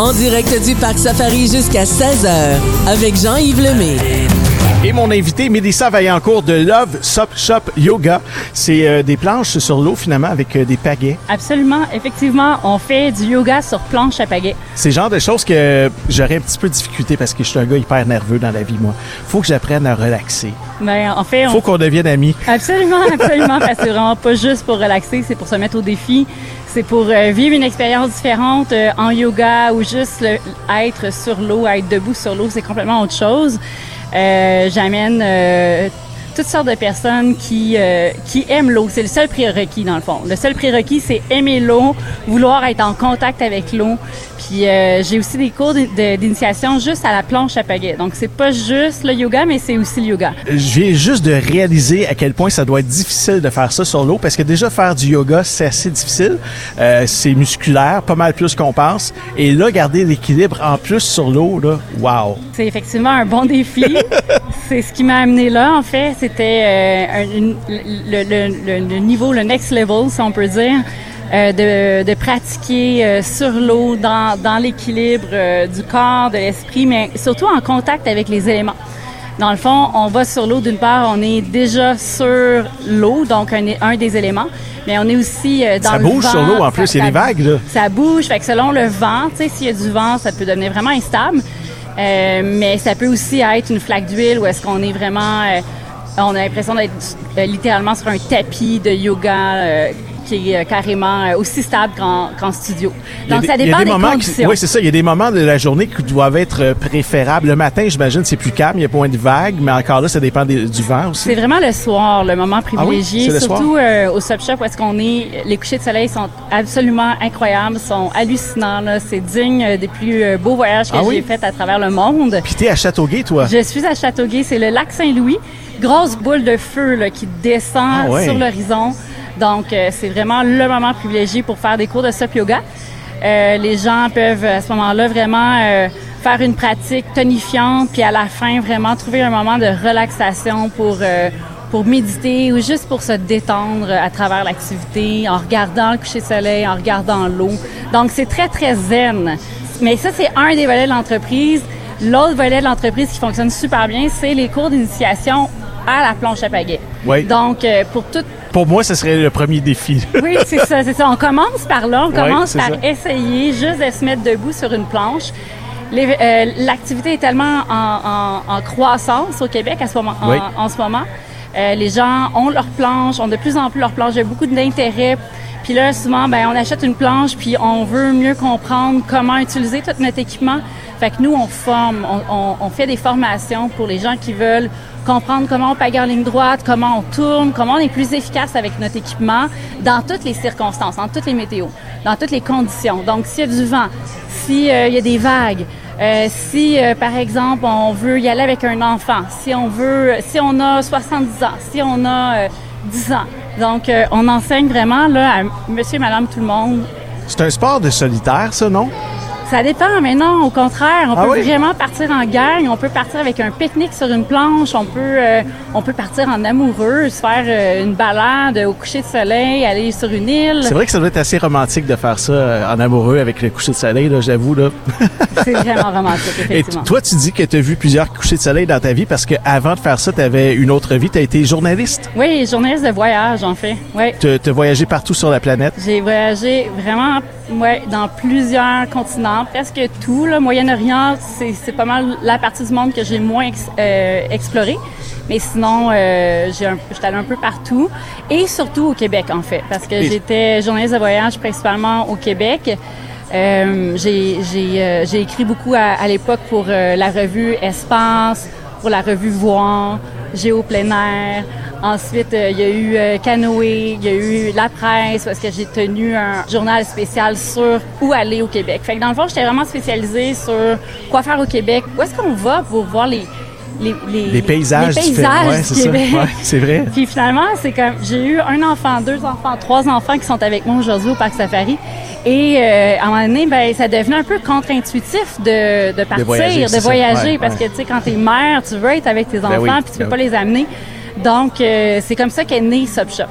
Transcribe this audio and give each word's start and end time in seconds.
En 0.00 0.14
direct 0.14 0.64
du 0.64 0.74
Parc 0.76 0.98
Safari 0.98 1.46
jusqu'à 1.46 1.84
16h 1.84 2.56
avec 2.88 3.16
Jean-Yves 3.16 3.60
Lemay. 3.60 3.98
Et 4.82 4.94
mon 4.94 5.10
invité, 5.10 5.50
Mélissa 5.50 5.90
Vaillancourt 5.90 6.42
de 6.42 6.54
Love 6.54 7.00
Sop 7.02 7.28
Shop 7.36 7.60
Yoga. 7.76 8.22
C'est 8.54 8.88
euh, 8.88 9.02
des 9.02 9.18
planches 9.18 9.58
sur 9.58 9.78
l'eau, 9.82 9.94
finalement, 9.94 10.28
avec 10.28 10.56
euh, 10.56 10.64
des 10.64 10.78
pagaies. 10.78 11.18
Absolument. 11.28 11.82
Effectivement, 11.92 12.56
on 12.64 12.78
fait 12.78 13.12
du 13.12 13.24
yoga 13.24 13.60
sur 13.60 13.78
planche 13.80 14.18
à 14.20 14.26
pagaies. 14.26 14.56
C'est 14.74 14.88
le 14.88 14.94
genre 14.94 15.10
de 15.10 15.18
choses 15.18 15.44
que 15.44 15.90
j'aurais 16.08 16.36
un 16.36 16.40
petit 16.40 16.56
peu 16.56 16.70
de 16.70 16.72
difficulté 16.72 17.18
parce 17.18 17.34
que 17.34 17.44
je 17.44 17.50
suis 17.50 17.58
un 17.58 17.66
gars 17.66 17.76
hyper 17.76 18.06
nerveux 18.06 18.38
dans 18.38 18.52
la 18.52 18.62
vie, 18.62 18.78
moi. 18.80 18.94
Faut 19.28 19.42
que 19.42 19.48
j'apprenne 19.48 19.86
à 19.86 19.94
relaxer. 19.94 20.54
Ben, 20.80 21.12
en 21.14 21.24
fait, 21.24 21.46
on... 21.46 21.50
Faut 21.50 21.60
qu'on 21.60 21.76
devienne 21.76 22.06
amis. 22.06 22.34
Absolument, 22.46 23.02
absolument. 23.12 23.58
parce 23.60 23.72
que 23.72 23.82
c'est 23.84 23.90
vraiment 23.90 24.16
pas 24.16 24.34
juste 24.34 24.64
pour 24.64 24.78
relaxer, 24.78 25.22
c'est 25.28 25.36
pour 25.36 25.46
se 25.46 25.56
mettre 25.56 25.76
au 25.76 25.82
défi. 25.82 26.26
C'est 26.72 26.84
pour 26.84 27.06
euh, 27.08 27.32
vivre 27.32 27.56
une 27.56 27.64
expérience 27.64 28.10
différente 28.10 28.70
euh, 28.70 28.90
en 28.96 29.10
yoga 29.10 29.72
ou 29.72 29.82
juste 29.82 30.24
être 30.72 31.12
sur 31.12 31.40
l'eau, 31.40 31.66
être 31.66 31.88
debout 31.88 32.14
sur 32.14 32.36
l'eau, 32.36 32.46
c'est 32.48 32.62
complètement 32.62 33.00
autre 33.00 33.12
chose. 33.12 33.58
Euh, 34.14 34.70
J'amène 34.70 35.90
toutes 36.36 36.46
sortes 36.46 36.68
de 36.68 36.76
personnes 36.76 37.34
qui, 37.36 37.76
qui 38.24 38.46
aiment 38.48 38.70
l'eau. 38.70 38.86
C'est 38.88 39.02
le 39.02 39.08
seul 39.08 39.26
prérequis, 39.26 39.82
dans 39.82 39.96
le 39.96 40.00
fond. 40.00 40.20
Le 40.24 40.36
seul 40.36 40.54
prérequis, 40.54 41.00
c'est 41.00 41.22
aimer 41.28 41.58
l'eau, 41.58 41.96
vouloir 42.28 42.64
être 42.64 42.84
en 42.84 42.94
contact 42.94 43.42
avec 43.42 43.72
l'eau. 43.72 43.96
Puis 44.50 44.66
euh, 44.66 45.00
j'ai 45.04 45.18
aussi 45.20 45.38
des 45.38 45.50
cours 45.50 45.74
d'initiation 45.74 46.80
juste 46.80 47.04
à 47.04 47.12
la 47.12 47.22
planche 47.22 47.56
à 47.56 47.62
pagaie. 47.62 47.94
Donc, 47.96 48.12
c'est 48.16 48.26
pas 48.30 48.50
juste 48.50 49.04
le 49.04 49.12
yoga, 49.12 49.44
mais 49.46 49.60
c'est 49.60 49.78
aussi 49.78 50.00
le 50.00 50.06
yoga. 50.08 50.32
Je 50.48 50.80
viens 50.80 50.92
juste 50.92 51.24
de 51.24 51.32
réaliser 51.32 52.08
à 52.08 52.14
quel 52.16 52.34
point 52.34 52.50
ça 52.50 52.64
doit 52.64 52.80
être 52.80 52.88
difficile 52.88 53.40
de 53.40 53.48
faire 53.48 53.70
ça 53.70 53.84
sur 53.84 54.04
l'eau 54.04 54.18
parce 54.18 54.34
que 54.36 54.42
déjà 54.42 54.68
faire 54.68 54.96
du 54.96 55.06
yoga, 55.06 55.44
c'est 55.44 55.66
assez 55.66 55.88
difficile. 55.90 56.38
Euh, 56.80 57.04
c'est 57.06 57.32
musculaire, 57.34 58.02
pas 58.02 58.16
mal 58.16 58.34
plus 58.34 58.56
qu'on 58.56 58.72
pense. 58.72 59.14
Et 59.36 59.52
là, 59.52 59.70
garder 59.70 60.04
l'équilibre 60.04 60.58
en 60.64 60.76
plus 60.78 60.98
sur 61.00 61.30
l'eau, 61.30 61.60
là, 61.60 61.78
wow! 62.00 62.36
C'est 62.52 62.66
effectivement 62.66 63.10
un 63.10 63.26
bon 63.26 63.44
défi. 63.44 63.84
c'est 64.68 64.82
ce 64.82 64.92
qui 64.92 65.04
m'a 65.04 65.18
amené 65.18 65.48
là, 65.48 65.74
en 65.76 65.82
fait. 65.82 66.14
C'était 66.18 66.62
euh, 66.64 67.22
un- 67.22 67.36
une- 67.38 67.56
le, 67.68 68.24
le- 68.24 68.54
le- 68.80 68.88
le 68.88 68.98
niveau, 68.98 69.32
le 69.32 69.42
next 69.42 69.70
level, 69.70 70.10
si 70.10 70.20
on 70.20 70.32
peut 70.32 70.48
dire, 70.48 70.80
euh, 71.32 71.52
de, 71.52 72.08
de 72.10 72.14
pratiquer 72.14 73.04
euh, 73.04 73.22
sur 73.22 73.50
l'eau, 73.50 73.96
dans, 73.96 74.36
dans 74.40 74.58
l'équilibre 74.58 75.28
euh, 75.32 75.66
du 75.66 75.82
corps, 75.82 76.30
de 76.30 76.36
l'esprit, 76.38 76.86
mais 76.86 77.10
surtout 77.14 77.46
en 77.46 77.60
contact 77.60 78.06
avec 78.08 78.28
les 78.28 78.48
éléments. 78.48 78.74
Dans 79.38 79.50
le 79.52 79.56
fond, 79.56 79.88
on 79.94 80.08
va 80.08 80.24
sur 80.24 80.46
l'eau, 80.46 80.60
d'une 80.60 80.76
part, 80.76 81.10
on 81.16 81.22
est 81.22 81.40
déjà 81.40 81.96
sur 81.96 82.64
l'eau, 82.86 83.24
donc 83.24 83.52
un, 83.52 83.64
un 83.80 83.96
des 83.96 84.16
éléments, 84.16 84.48
mais 84.86 84.98
on 84.98 85.08
est 85.08 85.16
aussi 85.16 85.64
dans 85.82 85.90
Ça 85.92 85.98
le 85.98 86.04
bouge 86.04 86.24
vent, 86.24 86.30
sur 86.30 86.42
l'eau, 86.42 86.62
en 86.62 86.70
plus, 86.70 86.86
ça- 86.86 86.98
il 86.98 87.04
y 87.04 87.06
a 87.06 87.10
des 87.10 87.16
ça- 87.16 87.24
vagues, 87.26 87.38
là. 87.40 87.56
ça 87.68 87.88
bouge, 87.88 88.24
fait 88.26 88.38
que 88.38 88.44
selon 88.44 88.70
le 88.72 88.86
vent, 88.86 89.28
tu 89.30 89.36
sais, 89.36 89.48
s'il 89.48 89.66
y 89.68 89.70
a 89.70 89.72
du 89.72 89.88
vent, 89.90 90.18
ça 90.18 90.32
peut 90.32 90.44
devenir 90.44 90.72
vraiment 90.72 90.90
instable. 90.90 91.40
Mais 91.96 92.78
ça 92.78 92.94
peut 92.94 93.08
aussi 93.08 93.40
être 93.40 93.70
une 93.70 93.80
flaque 93.80 94.06
d'huile 94.06 94.38
où 94.38 94.46
est-ce 94.46 94.62
qu'on 94.62 94.82
est 94.82 94.92
vraiment, 94.92 95.42
on 96.16 96.34
a 96.34 96.44
l'impression 96.44 96.74
d'être 96.74 96.92
littéralement 97.46 97.94
sur 97.94 98.08
un 98.08 98.16
tapis 98.18 98.78
de 98.80 98.90
yoga 98.90 99.90
qui 100.30 100.52
est 100.52 100.58
euh, 100.58 100.64
carrément 100.64 101.24
euh, 101.24 101.36
aussi 101.36 101.62
stable 101.62 101.92
qu'en 101.98 102.52
studio. 102.52 102.92
Donc 103.28 103.44
ça 103.44 103.56
dépend 103.56 103.78
des 103.78 103.84
des, 103.86 103.90
moments 103.90 104.08
qui- 104.12 104.26
conditions. 104.26 104.48
Oui, 104.48 104.56
c'est 104.56 104.66
ça. 104.66 104.78
Il 104.78 104.84
y 104.84 104.88
a 104.88 104.92
des 104.92 105.02
moments 105.02 105.30
de 105.30 105.40
la 105.40 105.58
journée 105.58 105.86
qui 105.88 106.02
doivent 106.02 106.36
être 106.36 106.62
euh, 106.62 106.74
préférables. 106.74 107.48
Le 107.48 107.56
matin, 107.56 107.84
j'imagine, 107.88 108.24
c'est 108.24 108.36
plus 108.36 108.52
calme, 108.52 108.78
il 108.78 108.82
y 108.82 108.84
a 108.84 108.88
moins 108.92 109.08
de 109.08 109.16
vagues, 109.16 109.56
mais 109.60 109.72
encore 109.72 110.00
là, 110.00 110.08
ça 110.08 110.20
dépend 110.20 110.44
des- 110.44 110.66
du 110.66 110.82
vent 110.82 111.10
aussi. 111.10 111.24
C'est 111.24 111.34
vraiment 111.34 111.58
le 111.60 111.72
soir, 111.72 112.24
le 112.24 112.36
moment 112.36 112.62
privilégié. 112.62 113.22
Ah 113.22 113.26
c'est 113.28 113.34
le 113.34 113.40
surtout 113.40 113.76
euh, 113.76 114.10
au 114.12 114.20
Sub 114.20 114.40
Shop 114.40 114.54
où 114.60 114.64
est-ce 114.64 114.76
qu'on 114.76 114.98
est. 114.98 115.42
Les 115.46 115.56
couchers 115.56 115.78
de 115.78 115.82
soleil 115.82 116.08
sont 116.08 116.28
absolument 116.50 117.14
incroyables, 117.20 117.78
sont 117.78 118.10
hallucinants. 118.14 118.82
C'est 119.08 119.20
digne 119.20 119.76
des 119.78 119.88
plus 119.88 120.36
beaux 120.38 120.54
voyages 120.56 120.90
que 120.90 120.96
Ah 120.96 121.02
oui? 121.04 121.16
j'ai 121.16 121.22
faits 121.22 121.44
à 121.44 121.52
travers 121.52 121.78
le 121.78 121.90
monde. 121.90 122.38
Puis 122.44 122.54
t'es 122.54 122.68
à 122.68 122.76
Châteauguay, 122.76 123.22
toi? 123.24 123.46
Je 123.50 123.62
suis 123.62 123.84
à 123.84 123.94
Châteauguay, 123.94 124.42
c'est 124.42 124.58
le 124.58 124.70
lac 124.70 124.92
Saint-Louis. 124.92 125.38
Grosse 125.80 126.14
boule 126.16 126.44
de 126.44 126.56
feu 126.58 126.94
là, 126.94 127.08
qui 127.08 127.26
descend 127.42 128.04
Ah 128.06 128.10
ouais. 128.10 128.24
sur 128.24 128.34
l'horizon. 128.34 128.92
Donc, 129.40 129.72
euh, 129.72 129.88
c'est 129.90 130.10
vraiment 130.10 130.42
le 130.42 130.68
moment 130.68 130.92
privilégié 130.92 131.42
pour 131.42 131.58
faire 131.58 131.78
des 131.78 131.86
cours 131.86 132.02
de 132.02 132.10
SUP 132.10 132.34
yoga. 132.34 132.60
Euh, 133.22 133.58
les 133.58 133.76
gens 133.76 134.08
peuvent 134.14 134.44
à 134.44 134.60
ce 134.60 134.68
moment-là 134.70 135.08
vraiment 135.08 135.58
euh, 135.62 135.88
faire 136.22 136.40
une 136.40 136.54
pratique 136.54 137.04
tonifiante, 137.14 137.90
puis 137.92 138.02
à 138.02 138.10
la 138.10 138.26
fin 138.26 138.60
vraiment 138.60 138.96
trouver 138.96 139.22
un 139.22 139.30
moment 139.30 139.58
de 139.58 139.66
relaxation 139.66 140.68
pour 140.70 140.98
euh, 141.00 141.30
pour 141.70 141.84
méditer 141.84 142.52
ou 142.52 142.56
juste 142.56 142.88
pour 142.88 143.00
se 143.00 143.12
détendre 143.12 143.90
à 143.90 144.10
travers 144.10 144.42
l'activité, 144.42 145.28
en 145.28 145.38
regardant 145.38 145.92
le 145.92 145.98
coucher 145.98 146.20
de 146.20 146.24
soleil, 146.24 146.66
en 146.66 146.74
regardant 146.74 147.28
l'eau. 147.28 147.52
Donc 147.92 148.10
c'est 148.10 148.26
très 148.26 148.48
très 148.48 148.74
zen. 148.74 149.36
Mais 149.80 149.96
ça 149.96 150.10
c'est 150.12 150.30
un 150.34 150.54
des 150.54 150.66
volets 150.66 150.84
de 150.84 150.90
l'entreprise. 150.90 151.62
L'autre 152.02 152.34
volet 152.34 152.60
de 152.60 152.64
l'entreprise 152.64 153.10
qui 153.10 153.18
fonctionne 153.18 153.50
super 153.50 153.86
bien, 153.86 154.08
c'est 154.08 154.34
les 154.34 154.48
cours 154.48 154.70
d'initiation 154.70 155.48
à 155.86 156.02
la 156.02 156.14
planche 156.14 156.42
à 156.42 156.48
pagaie. 156.48 156.80
Oui. 157.04 157.24
Donc 157.24 157.66
pour 157.92 158.04
toute 158.04 158.26
Pour 158.52 158.66
moi, 158.66 158.82
ce 158.82 158.94
serait 158.94 159.16
le 159.16 159.30
premier 159.30 159.60
défi. 159.60 160.04
oui, 160.22 160.36
c'est 160.46 160.58
ça, 160.66 160.82
c'est 160.82 160.92
ça. 160.94 161.08
On 161.08 161.16
commence 161.16 161.64
par 161.68 161.86
là, 161.86 162.06
on 162.08 162.10
commence 162.12 162.54
par 162.54 162.68
ça. 162.68 162.74
essayer 162.82 163.52
juste 163.52 163.78
de 163.84 163.90
se 163.90 164.04
mettre 164.04 164.22
debout 164.22 164.52
sur 164.52 164.72
une 164.72 164.84
planche. 164.86 165.30
Euh, 165.92 166.44
L'activité 166.58 167.14
est 167.14 167.18
tellement 167.18 167.60
en, 167.68 168.42
en- 168.48 168.56
en 168.56 168.60
croissance 168.62 169.40
au 169.40 169.48
Québec 169.48 169.78
à 169.80 169.86
ce 169.86 169.94
moment, 169.94 170.14
en, 170.22 170.30
Oui. 170.30 170.36
en 170.56 170.68
ce 170.68 170.76
moment. 170.78 171.02
Euh, 171.56 171.74
les 171.74 171.90
gens 171.90 172.28
ont 172.36 172.48
leur 172.48 172.66
planche, 172.66 173.18
ont 173.18 173.26
de 173.28 173.36
plus 173.36 173.56
en 173.56 173.70
plus 173.70 173.80
leur 173.80 173.90
planche. 173.90 174.12
Il 174.14 174.18
y 174.18 174.20
a 174.20 174.24
beaucoup 174.24 174.46
d'intérêt. 174.46 175.16
Puis 175.62 175.74
là, 175.74 175.92
souvent, 175.92 176.28
ben, 176.28 176.46
on 176.48 176.56
achète 176.56 176.82
une 176.82 176.94
planche, 176.94 177.36
puis 177.36 177.56
on 177.60 177.84
veut 177.84 178.12
mieux 178.12 178.34
comprendre 178.34 179.02
comment 179.06 179.36
utiliser 179.38 179.82
tout 179.82 179.90
notre 179.98 180.18
équipement. 180.18 180.58
Fait 180.98 181.10
que 181.10 181.20
nous, 181.22 181.32
on 181.34 181.46
forme, 181.46 182.04
on, 182.08 182.34
on- 182.34 182.56
on 182.60 182.70
fait 182.70 182.86
des 182.86 182.96
formations 182.96 183.68
pour 183.70 183.86
les 183.86 183.98
gens 183.98 184.16
qui 184.20 184.32
veulent 184.32 184.68
comprendre 185.06 185.46
comment 185.48 185.72
on 185.72 185.74
pagaie 185.74 186.00
en 186.00 186.04
ligne 186.04 186.22
droite, 186.24 186.60
comment 186.64 186.98
on 186.98 187.02
tourne, 187.14 187.52
comment 187.52 187.74
on 187.74 187.78
est 187.78 187.88
plus 187.88 188.12
efficace 188.12 188.54
avec 188.54 188.78
notre 188.78 188.96
équipement 188.96 189.46
dans 189.82 190.02
toutes 190.02 190.24
les 190.24 190.34
circonstances, 190.34 190.96
dans 190.96 191.08
toutes 191.08 191.24
les 191.26 191.32
météos, 191.34 191.70
dans 192.04 192.16
toutes 192.16 192.30
les 192.30 192.42
conditions. 192.42 192.98
Donc, 193.06 193.24
s'il 193.26 193.40
y 193.40 193.52
a 193.52 193.56
du 193.56 193.64
vent, 193.64 193.86
s'il 194.28 194.64
y 194.66 194.70
a 194.98 195.00
des 195.00 195.16
vagues, 195.18 195.64
euh, 196.00 196.26
si, 196.30 196.78
euh, 196.78 196.94
par 196.94 197.16
exemple, 197.16 197.64
on 197.64 197.92
veut 197.92 198.18
y 198.20 198.28
aller 198.28 198.42
avec 198.42 198.62
un 198.64 198.80
enfant, 198.82 199.22
si 199.42 199.54
on 199.54 199.68
veut, 199.68 200.14
si 200.20 200.38
on 200.40 200.58
a 200.60 200.82
70 200.82 201.42
ans, 201.44 201.48
si 201.70 201.80
on 201.82 202.04
a 202.04 202.34
euh, 202.44 202.48
10 202.86 203.12
ans. 203.12 203.26
Donc, 203.58 203.88
euh, 203.88 204.04
on 204.10 204.28
enseigne 204.28 204.68
vraiment 204.68 205.08
là, 205.08 205.40
à 205.40 205.70
monsieur 205.70 205.96
et 205.96 205.98
madame 205.98 206.26
tout 206.26 206.40
le 206.40 206.46
monde. 206.46 206.84
C'est 207.26 207.40
un 207.40 207.50
sport 207.50 207.80
de 207.80 207.90
solitaire, 207.90 208.52
ça, 208.52 208.68
non? 208.68 208.88
Ça 209.50 209.64
dépend, 209.64 210.00
mais 210.00 210.14
non, 210.14 210.44
au 210.44 210.50
contraire, 210.50 211.08
on 211.08 211.14
Ah 211.16 211.24
peut 211.24 211.30
oui? 211.32 211.42
vraiment 211.42 211.74
partir 211.74 212.08
en 212.12 212.24
gang, 212.24 212.68
on 212.70 212.76
peut 212.76 212.88
partir 212.88 213.18
avec 213.18 213.40
un 213.40 213.50
pique-nique 213.50 213.92
sur 213.92 214.06
une 214.06 214.24
planche, 214.24 214.76
on 214.76 214.84
peut, 214.84 215.00
euh, 215.00 215.42
on 215.74 215.82
peut 215.82 215.92
partir 215.92 216.28
en 216.28 216.44
amoureux, 216.44 217.08
se 217.08 217.20
faire 217.20 217.42
euh, 217.48 217.82
une 217.82 217.94
balade 217.94 218.58
au 218.64 218.72
coucher 218.74 219.00
de 219.00 219.06
soleil, 219.06 219.64
aller 219.64 219.90
sur 219.90 220.08
une 220.08 220.28
île. 220.28 220.60
C'est 220.62 220.72
vrai 220.72 220.86
que 220.86 220.92
ça 220.92 220.98
doit 221.00 221.08
être 221.08 221.16
assez 221.16 221.36
romantique 221.36 221.84
de 221.86 221.96
faire 221.96 222.20
ça 222.20 222.32
euh, 222.32 222.72
en 222.72 222.78
amoureux 222.78 223.18
avec 223.18 223.42
le 223.42 223.50
coucher 223.50 223.72
de 223.72 223.76
soleil, 223.76 224.08
là, 224.08 224.20
j'avoue. 224.20 224.54
Là. 224.54 224.68
C'est 225.44 225.52
vraiment 225.52 225.90
romantique, 225.90 226.46
Et 226.48 226.58
effectivement. 226.60 226.84
toi, 226.84 227.00
tu 227.00 227.16
dis 227.16 227.32
que 227.32 227.42
tu 227.42 227.56
as 227.56 227.60
vu 227.60 227.74
plusieurs 227.74 228.08
couchers 228.12 228.36
de 228.36 228.40
soleil 228.42 228.66
dans 228.66 228.78
ta 228.78 228.92
vie 228.92 229.04
parce 229.06 229.26
qu'avant 229.26 229.74
de 229.74 229.80
faire 229.80 229.98
ça, 229.98 230.12
tu 230.12 230.20
avais 230.20 230.54
une 230.54 230.70
autre 230.70 230.94
vie. 230.94 231.10
Tu 231.10 231.18
as 231.18 231.22
été 231.22 231.44
journaliste. 231.44 232.08
Oui, 232.14 232.46
journaliste 232.48 232.84
de 232.84 232.92
voyage, 232.92 233.42
en 233.42 233.56
fait. 233.56 233.74
Oui. 233.96 234.12
Tu 234.20 234.28
as 234.28 234.52
voyagé 234.52 234.86
partout 234.86 235.14
sur 235.14 235.28
la 235.30 235.40
planète. 235.40 235.74
J'ai 235.84 236.00
voyagé 236.00 236.70
vraiment 236.80 237.18
ouais, 237.52 237.82
dans 237.90 238.06
plusieurs 238.08 238.88
continents, 238.92 239.39
presque 239.44 239.80
tout. 240.04 240.26
Le 240.26 240.40
Moyen-Orient, 240.40 241.16
c'est 241.18 241.52
c'est 241.52 241.72
pas 241.72 241.84
mal 241.84 242.16
la 242.22 242.38
partie 242.38 242.64
du 242.64 242.72
monde 242.72 242.92
que 242.92 243.04
j'ai 243.04 243.18
moins 243.18 243.50
euh, 243.78 244.26
explorée. 244.30 244.78
Mais 245.28 245.38
sinon, 245.38 245.90
euh, 245.92 246.50
j'étais 246.52 247.06
allée 247.06 247.16
un 247.16 247.24
peu 247.24 247.36
partout. 247.36 247.88
Et 248.28 248.46
surtout 248.46 248.88
au 248.88 248.94
Québec, 248.94 249.26
en 249.30 249.42
fait. 249.42 249.62
Parce 249.68 249.86
que 249.86 250.02
j'étais 250.02 250.60
journaliste 250.62 250.94
de 250.94 250.98
voyage 250.98 251.38
principalement 251.38 252.08
au 252.08 252.16
Québec. 252.16 252.76
Euh, 253.32 253.96
j'ai 253.96 254.38
j'ai, 254.42 254.82
euh, 254.82 255.04
j'ai 255.06 255.20
écrit 255.20 255.44
beaucoup 255.44 255.74
à, 255.74 256.02
à 256.02 256.08
l'époque 256.08 256.40
pour 256.48 256.64
la 256.66 257.10
revue 257.10 257.54
Espace, 257.62 258.48
pour 258.80 258.90
la 258.90 259.02
revue 259.02 259.30
Voir, 259.30 260.00
Géo 260.34 260.62
plein 260.62 260.90
air. 260.90 261.44
Ensuite, 261.82 262.34
euh, 262.34 262.50
il 262.50 262.58
y 262.58 262.62
a 262.62 262.68
eu 262.68 262.96
euh, 262.96 263.18
Canoë, 263.18 263.98
il 264.00 264.04
y 264.04 264.08
a 264.08 264.12
eu 264.12 264.52
La 264.52 264.68
Presse, 264.68 265.24
parce 265.24 265.38
que 265.38 265.50
j'ai 265.50 265.64
tenu 265.64 266.14
un 266.14 266.44
journal 266.50 266.84
spécial 266.84 267.36
sur 267.36 267.80
où 268.02 268.12
aller 268.12 268.42
au 268.42 268.46
Québec. 268.46 268.82
Fait 268.84 268.96
que 268.96 269.00
dans 269.00 269.08
le 269.08 269.14
fond, 269.14 269.26
j'étais 269.28 269.44
vraiment 269.44 269.64
spécialisée 269.64 270.34
sur 270.34 270.78
quoi 271.10 271.22
faire 271.22 271.40
au 271.40 271.46
Québec, 271.46 271.84
où 271.96 272.02
est-ce 272.02 272.14
qu'on 272.14 272.34
va 272.34 272.62
pour 272.68 272.84
voir 272.84 273.06
les 273.06 273.22
les, 273.80 273.94
les, 274.08 274.26
Les 274.26 274.42
paysages, 274.42 274.94
les 274.94 275.00
paysages 275.00 275.48
Ouais, 275.48 275.58
du 275.58 275.64
c'est 275.64 275.74
ça. 275.74 275.90
Ouais, 275.90 276.28
c'est 276.42 276.58
vrai. 276.58 276.84
Puis 276.92 277.06
finalement, 277.06 277.46
c'est 277.60 277.72
comme 277.72 277.94
j'ai 278.02 278.22
eu 278.22 278.40
un 278.40 278.62
enfant, 278.62 279.00
deux 279.00 279.24
enfants, 279.24 279.56
trois 279.58 279.88
enfants 279.88 280.18
qui 280.18 280.26
sont 280.26 280.42
avec 280.42 280.66
moi 280.66 280.76
aujourd'hui 280.76 281.10
au 281.10 281.14
parc 281.14 281.32
Safari. 281.34 281.78
Et 282.26 282.58
euh, 282.58 282.96
à 283.00 283.04
un 283.04 283.06
moment 283.06 283.26
donné, 283.26 283.46
ben 283.46 283.72
ça 283.74 283.88
devenait 283.88 284.16
un 284.16 284.22
peu 284.22 284.38
contre-intuitif 284.38 285.40
de, 285.40 285.92
de 285.92 286.04
partir, 286.04 286.26
de 286.26 286.80
voyager. 286.80 287.32
Ouais, 287.32 287.38
parce 287.38 287.54
que 287.54 287.64
tu 287.64 287.76
sais 287.76 287.84
quand 287.84 288.00
t'es 288.02 288.10
mère, 288.10 288.62
tu 288.62 288.76
veux 288.76 288.90
être 288.90 289.06
avec 289.06 289.30
tes 289.30 289.38
enfants, 289.38 289.56
oui, 289.58 289.70
puis 289.82 289.92
tu 289.92 289.98
ben 289.98 290.04
peux 290.04 290.10
pas 290.10 290.16
oui. 290.16 290.24
les 290.24 290.34
amener. 290.34 290.66
Donc, 291.22 291.60
euh, 291.60 292.00
c'est 292.02 292.16
comme 292.16 292.30
ça 292.30 292.44
qu'est 292.44 292.60
né 292.60 292.86
Sub 292.86 293.10
Shop. 293.10 293.24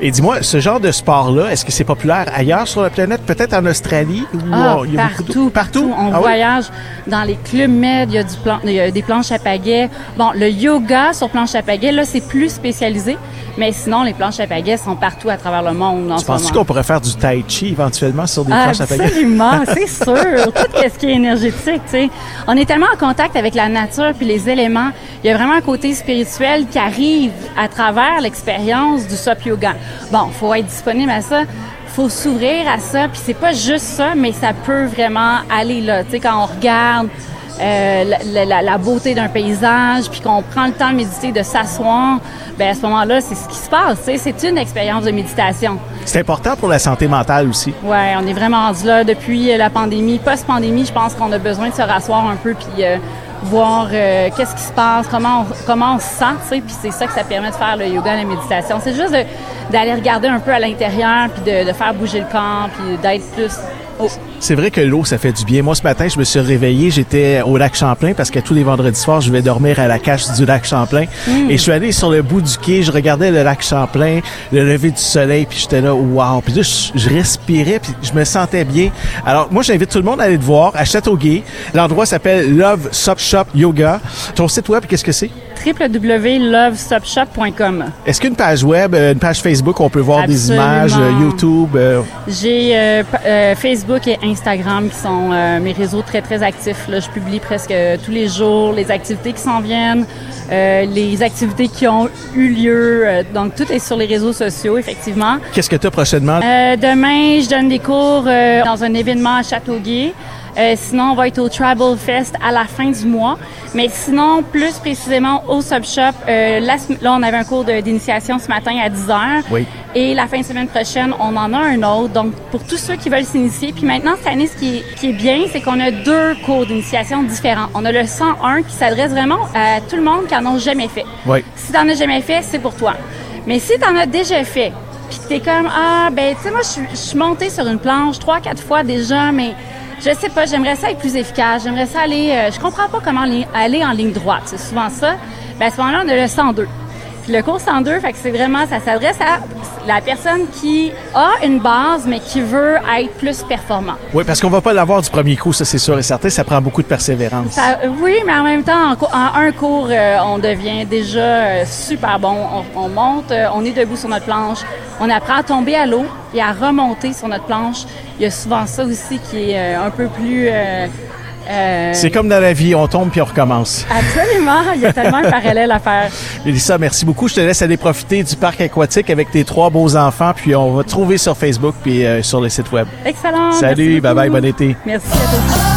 Et 0.00 0.10
dis-moi, 0.10 0.42
ce 0.42 0.58
genre 0.60 0.80
de 0.80 0.90
sport-là, 0.90 1.50
est-ce 1.52 1.64
que 1.64 1.72
c'est 1.72 1.84
populaire 1.84 2.26
ailleurs 2.34 2.66
sur 2.66 2.82
la 2.82 2.90
planète, 2.90 3.22
peut-être 3.22 3.54
en 3.54 3.64
Australie? 3.66 4.24
Où 4.34 4.38
Ah, 4.52 4.78
il 4.84 4.94
y 4.94 4.98
a 4.98 5.04
beaucoup 5.08 5.22
de- 5.22 5.26
partout, 5.28 5.50
partout. 5.50 5.94
On 5.96 6.08
Ah 6.12 6.16
oui? 6.16 6.20
voyage 6.22 6.64
dans 7.06 7.22
les 7.22 7.36
clubs 7.36 7.70
med, 7.70 8.08
il 8.10 8.14
y, 8.14 8.18
a 8.18 8.24
du 8.24 8.36
plan- 8.42 8.58
il 8.64 8.72
y 8.72 8.80
a 8.80 8.90
des 8.90 9.02
planches 9.02 9.30
à 9.32 9.38
pagaie. 9.38 9.88
Bon, 10.18 10.30
le 10.34 10.48
yoga 10.50 11.12
sur 11.12 11.28
planche 11.30 11.54
à 11.54 11.62
pagaie, 11.62 11.92
là, 11.92 12.04
c'est 12.04 12.20
plus 12.26 12.50
spécialisé. 12.50 13.16
Mais 13.58 13.72
sinon, 13.72 14.02
les 14.02 14.12
planches 14.12 14.38
à 14.40 14.46
pagaie 14.46 14.76
sont 14.76 14.96
partout 14.96 15.30
à 15.30 15.38
travers 15.38 15.62
le 15.62 15.72
monde 15.72 16.12
en 16.12 16.16
Tu 16.18 16.30
moment. 16.30 16.48
qu'on 16.52 16.64
pourrait 16.66 16.82
faire 16.82 17.00
du 17.00 17.14
tai 17.14 17.42
chi 17.48 17.68
éventuellement 17.68 18.26
sur 18.26 18.44
des 18.44 18.52
planches 18.52 18.80
à 18.82 18.86
pagaie? 18.86 19.04
Absolument, 19.04 19.60
c'est 19.72 19.86
sûr. 19.86 20.52
Tout 20.52 20.76
ce 20.92 20.98
qui 20.98 21.06
est 21.06 21.14
énergétique, 21.14 21.80
tu 21.86 21.90
sais. 21.92 22.10
On 22.46 22.54
est 22.56 22.66
tellement 22.66 22.86
en 22.94 22.98
contact 22.98 23.34
avec 23.34 23.54
la 23.54 23.68
nature 23.68 24.12
puis 24.14 24.26
les 24.26 24.46
éléments. 24.50 24.90
Il 25.24 25.28
y 25.28 25.32
a 25.32 25.36
vraiment 25.38 25.54
un 25.54 25.62
côté 25.62 25.94
spirituel 25.94 26.66
qui 26.70 26.78
arrive 26.78 27.30
à 27.58 27.68
travers 27.68 28.20
l'expérience 28.20 29.06
du 29.06 29.16
SUP 29.16 29.46
yoga. 29.46 29.74
Bon, 30.10 30.28
faut 30.28 30.52
être 30.54 30.66
disponible 30.66 31.10
à 31.10 31.20
ça. 31.20 31.42
Faut 31.88 32.08
s'ouvrir 32.10 32.68
à 32.68 32.78
ça, 32.78 33.08
puis 33.08 33.18
c'est 33.24 33.32
pas 33.34 33.52
juste 33.52 33.86
ça, 33.86 34.14
mais 34.14 34.32
ça 34.32 34.52
peut 34.52 34.84
vraiment 34.84 35.36
aller 35.50 35.80
là. 35.80 36.04
Tu 36.04 36.10
sais, 36.10 36.20
quand 36.20 36.42
on 36.42 36.46
regarde 36.46 37.08
euh, 37.58 38.04
la, 38.34 38.44
la- 38.44 38.60
la 38.62 38.76
beauté 38.76 39.14
d'un 39.14 39.28
paysage, 39.28 40.10
puis 40.10 40.20
qu'on 40.20 40.42
prend 40.42 40.66
le 40.66 40.72
temps 40.72 40.90
de 40.90 40.96
méditer, 40.96 41.32
de 41.32 41.42
s'asseoir, 41.42 42.18
ben 42.58 42.68
à 42.68 42.74
ce 42.74 42.82
moment-là, 42.82 43.22
c'est 43.22 43.34
ce 43.34 43.48
qui 43.48 43.56
se 43.56 43.70
passe. 43.70 43.98
tu 44.04 44.18
sais. 44.18 44.18
C'est 44.18 44.46
une 44.48 44.58
expérience 44.58 45.04
de 45.04 45.10
méditation. 45.10 45.78
C'est 46.04 46.20
important 46.20 46.54
pour 46.56 46.68
la 46.68 46.78
santé 46.78 47.08
mentale 47.08 47.48
aussi. 47.48 47.72
Ouais, 47.82 48.14
on 48.22 48.26
est 48.26 48.34
vraiment 48.34 48.66
rendu 48.66 48.84
là 48.84 49.02
depuis 49.04 49.56
la 49.56 49.70
pandémie. 49.70 50.18
Post-pandémie, 50.18 50.84
je 50.84 50.92
pense 50.92 51.14
qu'on 51.14 51.32
a 51.32 51.38
besoin 51.38 51.70
de 51.70 51.74
se 51.74 51.80
rasseoir 51.82 52.26
un 52.28 52.36
peu 52.36 52.52
puis 52.52 52.84
euh, 52.84 52.98
voir 53.46 53.88
euh, 53.92 54.28
qu'est-ce 54.36 54.54
qui 54.54 54.62
se 54.62 54.72
passe, 54.72 55.06
comment 55.08 55.40
on, 55.40 55.66
comment 55.66 55.94
on 55.94 55.98
se 55.98 56.06
sent, 56.06 56.34
tu 56.42 56.48
sais. 56.48 56.60
Puis 56.60 56.74
c'est 56.80 56.90
ça 56.90 57.06
que 57.06 57.12
ça 57.12 57.24
permet 57.24 57.50
de 57.50 57.54
faire 57.54 57.76
le 57.76 57.86
yoga, 57.86 58.14
la 58.14 58.24
méditation. 58.24 58.78
C'est 58.82 58.94
juste 58.94 59.14
d'aller 59.70 59.94
regarder 59.94 60.28
un 60.28 60.40
peu 60.40 60.52
à 60.52 60.58
l'intérieur 60.58 61.28
puis 61.30 61.42
de, 61.42 61.66
de 61.66 61.72
faire 61.72 61.94
bouger 61.94 62.20
le 62.20 62.26
corps 62.26 62.68
puis 62.76 62.96
d'être 62.98 63.30
plus. 63.32 63.52
Oh. 63.98 64.08
C'est 64.40 64.54
vrai 64.54 64.70
que 64.70 64.80
l'eau, 64.82 65.04
ça 65.04 65.16
fait 65.18 65.32
du 65.32 65.44
bien. 65.44 65.62
Moi, 65.62 65.74
ce 65.74 65.82
matin, 65.82 66.06
je 66.08 66.18
me 66.18 66.24
suis 66.24 66.38
réveillé, 66.40 66.90
j'étais 66.90 67.40
au 67.42 67.56
lac 67.56 67.74
Champlain 67.74 68.12
parce 68.14 68.30
que 68.30 68.38
tous 68.40 68.52
les 68.52 68.62
vendredis 68.62 69.00
soirs, 69.00 69.22
je 69.22 69.32
vais 69.32 69.40
dormir 69.42 69.80
à 69.80 69.86
la 69.88 69.98
cache 69.98 70.30
du 70.32 70.44
lac 70.44 70.64
Champlain. 70.66 71.06
Et 71.48 71.56
je 71.56 71.62
suis 71.62 71.72
allé 71.72 71.92
sur 71.92 72.10
le 72.10 72.20
bout 72.22 72.42
du 72.42 72.56
quai, 72.58 72.82
je 72.82 72.92
regardais 72.92 73.30
le 73.30 73.42
lac 73.42 73.62
Champlain, 73.62 74.20
le 74.52 74.64
lever 74.64 74.90
du 74.90 75.00
soleil, 75.00 75.46
puis 75.48 75.58
j'étais 75.60 75.80
là, 75.80 75.94
wow. 75.94 76.40
Puis 76.42 76.52
là, 76.54 76.62
je, 76.62 76.90
je 76.98 77.08
respirais, 77.08 77.78
puis 77.80 77.92
je 78.02 78.12
me 78.12 78.24
sentais 78.24 78.64
bien. 78.64 78.90
Alors, 79.24 79.48
moi, 79.50 79.62
j'invite 79.62 79.88
tout 79.90 79.98
le 79.98 80.04
monde 80.04 80.20
à 80.20 80.24
aller 80.24 80.38
te 80.38 80.44
voir 80.44 80.72
à 80.74 80.84
Châteauguay. 80.84 81.42
L'endroit 81.74 82.04
s'appelle 82.06 82.54
Love 82.56 82.88
Sup 82.92 83.18
Shop 83.18 83.44
Yoga. 83.54 84.00
Ton 84.34 84.48
site 84.48 84.68
web, 84.68 84.84
qu'est-ce 84.86 85.04
que 85.04 85.12
c'est? 85.12 85.30
www.lovestopshop.com. 85.64 87.84
Est-ce 88.06 88.20
qu'une 88.20 88.36
page 88.36 88.62
web, 88.62 88.94
euh, 88.94 89.12
une 89.14 89.18
page 89.18 89.40
Facebook, 89.40 89.80
on 89.80 89.88
peut 89.90 90.00
voir 90.00 90.26
des 90.26 90.52
images, 90.52 90.92
euh, 90.96 91.10
YouTube? 91.22 91.70
euh, 91.76 92.02
J'ai 92.28 92.76
euh, 92.76 93.02
euh, 93.24 93.54
Facebook 93.56 93.85
et 93.94 94.18
Instagram 94.22 94.88
qui 94.88 94.96
sont 94.96 95.30
euh, 95.32 95.60
mes 95.60 95.72
réseaux 95.72 96.02
très 96.02 96.20
très 96.20 96.42
actifs. 96.42 96.88
Là, 96.88 97.00
je 97.00 97.08
publie 97.08 97.38
presque 97.38 97.72
tous 98.04 98.10
les 98.10 98.28
jours 98.28 98.72
les 98.72 98.90
activités 98.90 99.32
qui 99.32 99.40
s'en 99.40 99.60
viennent, 99.60 100.04
euh, 100.50 100.84
les 100.86 101.22
activités 101.22 101.68
qui 101.68 101.86
ont 101.86 102.08
eu 102.34 102.48
lieu. 102.48 103.02
euh, 103.06 103.22
donc 103.32 103.54
tout 103.54 103.70
est 103.70 103.78
sur 103.78 103.96
les 103.96 104.06
réseaux 104.06 104.32
sociaux 104.32 104.76
effectivement. 104.76 105.36
Qu'est-ce 105.52 105.70
que 105.70 105.76
tu 105.76 105.86
as 105.86 105.90
prochainement? 105.90 106.40
Demain, 106.40 107.40
je 107.40 107.48
donne 107.48 107.68
des 107.68 107.78
cours 107.78 108.24
dans 108.24 108.82
un 108.82 108.94
événement 108.94 109.36
à 109.36 109.42
Châteauguay. 109.42 110.12
Euh, 110.58 110.72
sinon, 110.76 111.10
on 111.10 111.14
va 111.14 111.28
être 111.28 111.38
au 111.38 111.48
Tribal 111.48 111.96
Fest 111.98 112.34
à 112.42 112.50
la 112.50 112.64
fin 112.64 112.90
du 112.90 113.04
mois. 113.06 113.38
Mais 113.74 113.88
sinon, 113.90 114.42
plus 114.42 114.78
précisément 114.78 115.42
au 115.48 115.60
Sub 115.60 115.84
Shop, 115.84 116.00
euh, 116.28 116.60
là, 116.60 116.76
on 117.04 117.22
avait 117.22 117.36
un 117.36 117.44
cours 117.44 117.64
d'initiation 117.64 118.38
ce 118.38 118.48
matin 118.48 118.72
à 118.82 118.88
10 118.88 119.10
heures. 119.10 119.42
Oui. 119.50 119.66
Et 119.94 120.14
la 120.14 120.26
fin 120.26 120.38
de 120.40 120.44
semaine 120.44 120.68
prochaine, 120.68 121.12
on 121.20 121.36
en 121.36 121.52
a 121.52 121.58
un 121.58 121.82
autre. 121.82 122.12
Donc, 122.14 122.32
pour 122.50 122.62
tous 122.64 122.78
ceux 122.78 122.96
qui 122.96 123.10
veulent 123.10 123.24
s'initier. 123.24 123.72
Puis 123.72 123.84
maintenant, 123.84 124.12
cette 124.16 124.28
année, 124.32 124.46
ce 124.46 124.56
qui 124.56 124.78
est, 124.78 124.94
qui 124.96 125.10
est 125.10 125.12
bien, 125.12 125.40
c'est 125.52 125.60
qu'on 125.60 125.78
a 125.80 125.90
deux 125.90 126.34
cours 126.44 126.64
d'initiation 126.64 127.22
différents. 127.22 127.68
On 127.74 127.84
a 127.84 127.92
le 127.92 128.06
101 128.06 128.62
qui 128.62 128.72
s'adresse 128.72 129.10
vraiment 129.10 129.40
à 129.54 129.80
tout 129.82 129.96
le 129.96 130.02
monde 130.02 130.26
qui 130.26 130.34
en 130.36 130.46
ont 130.46 130.58
jamais 130.58 130.88
fait. 130.88 131.04
Oui. 131.26 131.44
Si 131.54 131.72
t'en 131.72 131.86
as 131.88 131.94
jamais 131.94 132.22
fait, 132.22 132.40
c'est 132.42 132.58
pour 132.60 132.74
toi. 132.74 132.94
Mais 133.46 133.58
si 133.58 133.78
t'en 133.78 133.94
as 133.96 134.06
déjà 134.06 134.42
fait, 134.44 134.72
puis 135.08 135.18
t'es 135.28 135.38
comme 135.40 135.68
ah 135.72 136.08
ben 136.10 136.34
tu 136.34 136.42
sais 136.42 136.50
moi 136.50 136.62
je 136.62 136.66
suis- 136.68 136.88
je 136.90 136.96
suis 136.96 137.16
montée 137.18 137.48
sur 137.48 137.64
une 137.68 137.78
planche 137.78 138.18
trois 138.18 138.40
quatre 138.40 138.60
fois 138.60 138.82
déjà, 138.82 139.30
mais 139.30 139.54
je 139.98 140.14
sais 140.14 140.28
pas, 140.28 140.46
j'aimerais 140.46 140.76
ça 140.76 140.90
être 140.90 140.98
plus 140.98 141.16
efficace, 141.16 141.64
j'aimerais 141.64 141.86
ça 141.86 142.00
aller, 142.00 142.30
euh, 142.30 142.50
je 142.50 142.60
comprends 142.60 142.88
pas 142.88 143.00
comment 143.04 143.24
aller 143.54 143.84
en 143.84 143.92
ligne 143.92 144.12
droite, 144.12 144.42
c'est 144.46 144.60
souvent 144.60 144.90
ça. 144.90 145.16
Ben 145.58 145.66
à 145.66 145.70
ce 145.70 145.76
moment-là 145.78 146.02
on 146.04 146.08
a 146.08 146.16
le 146.16 146.28
102. 146.28 146.66
Puis 147.26 147.34
le 147.34 147.42
cours 147.42 147.60
102, 147.60 147.98
fait 147.98 148.12
que 148.12 148.18
c'est 148.22 148.30
vraiment 148.30 148.64
ça 148.68 148.78
s'adresse 148.78 149.18
à 149.20 149.40
la 149.84 150.00
personne 150.00 150.42
qui 150.52 150.92
a 151.12 151.44
une 151.44 151.58
base 151.58 152.06
mais 152.06 152.20
qui 152.20 152.40
veut 152.40 152.76
être 153.00 153.10
plus 153.18 153.42
performant. 153.42 153.94
Oui, 154.14 154.22
parce 154.24 154.40
qu'on 154.40 154.48
va 154.48 154.60
pas 154.60 154.72
l'avoir 154.72 155.02
du 155.02 155.10
premier 155.10 155.34
coup, 155.36 155.52
ça 155.52 155.64
c'est 155.64 155.78
sûr 155.78 155.98
et 155.98 156.02
certain. 156.02 156.30
Ça 156.30 156.44
prend 156.44 156.60
beaucoup 156.60 156.82
de 156.82 156.86
persévérance. 156.86 157.50
Ça- 157.50 157.78
oui, 158.00 158.14
mais 158.24 158.32
en 158.32 158.44
même 158.44 158.62
temps, 158.62 158.92
en, 158.92 159.38
un 159.40 159.50
cours, 159.50 159.88
euh, 159.90 160.18
on 160.24 160.38
devient 160.38 160.86
déjà 160.86 161.18
euh, 161.18 161.64
super 161.68 162.20
bon. 162.20 162.36
On, 162.76 162.80
on 162.84 162.88
monte, 162.88 163.32
euh, 163.32 163.46
on 163.54 163.64
est 163.64 163.72
debout 163.72 163.96
sur 163.96 164.08
notre 164.08 164.26
planche, 164.26 164.58
on 165.00 165.10
apprend 165.10 165.38
à 165.38 165.42
tomber 165.42 165.74
à 165.74 165.84
l'eau 165.84 166.04
et 166.32 166.40
à 166.40 166.52
remonter 166.52 167.12
sur 167.12 167.26
notre 167.26 167.44
planche. 167.46 167.86
Il 168.20 168.22
y 168.22 168.26
a 168.26 168.30
souvent 168.30 168.66
ça 168.66 168.84
aussi 168.84 169.18
qui 169.18 169.50
est 169.50 169.74
un 169.74 169.90
peu 169.90 170.06
plus... 170.06 170.48
euh, 171.48 171.90
C'est 171.94 172.10
comme 172.10 172.28
dans 172.28 172.40
la 172.40 172.52
vie, 172.52 172.74
on 172.74 172.86
tombe 172.86 173.10
puis 173.10 173.20
on 173.20 173.24
recommence. 173.24 173.86
Absolument, 173.90 174.72
il 174.74 174.80
y 174.80 174.86
a 174.86 174.92
tellement 174.92 175.18
un 175.18 175.30
parallèle 175.30 175.70
à 175.70 175.78
faire. 175.78 176.10
Mélissa, 176.44 176.78
merci 176.78 177.04
beaucoup. 177.04 177.28
Je 177.28 177.34
te 177.34 177.40
laisse 177.40 177.62
aller 177.62 177.76
profiter 177.76 178.22
du 178.22 178.36
parc 178.36 178.60
aquatique 178.60 179.10
avec 179.10 179.30
tes 179.30 179.44
trois 179.44 179.70
beaux 179.70 179.96
enfants, 179.96 180.32
puis 180.34 180.54
on 180.54 180.72
va 180.72 180.84
te 180.84 180.88
trouver 180.88 181.18
sur 181.18 181.36
Facebook 181.36 181.74
puis 181.82 182.04
euh, 182.04 182.22
sur 182.22 182.40
le 182.40 182.48
site 182.48 182.70
web. 182.72 182.86
Excellent. 183.04 183.52
Salut, 183.52 183.84
merci 183.84 184.00
bye 184.00 184.14
bye, 184.14 184.30
bon 184.30 184.44
été. 184.44 184.76
Merci 184.84 185.06
à 185.12 185.36
tous. 185.36 185.76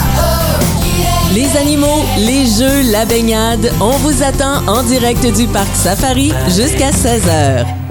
Les 1.36 1.56
animaux, 1.58 2.04
les 2.18 2.46
jeux, 2.48 2.92
la 2.92 3.06
baignade, 3.06 3.72
on 3.80 3.92
vous 3.92 4.24
attend 4.24 4.68
en 4.68 4.82
direct 4.82 5.24
du 5.36 5.46
parc 5.46 5.70
Safari 5.76 6.34
jusqu'à 6.48 6.90
16h. 6.90 7.80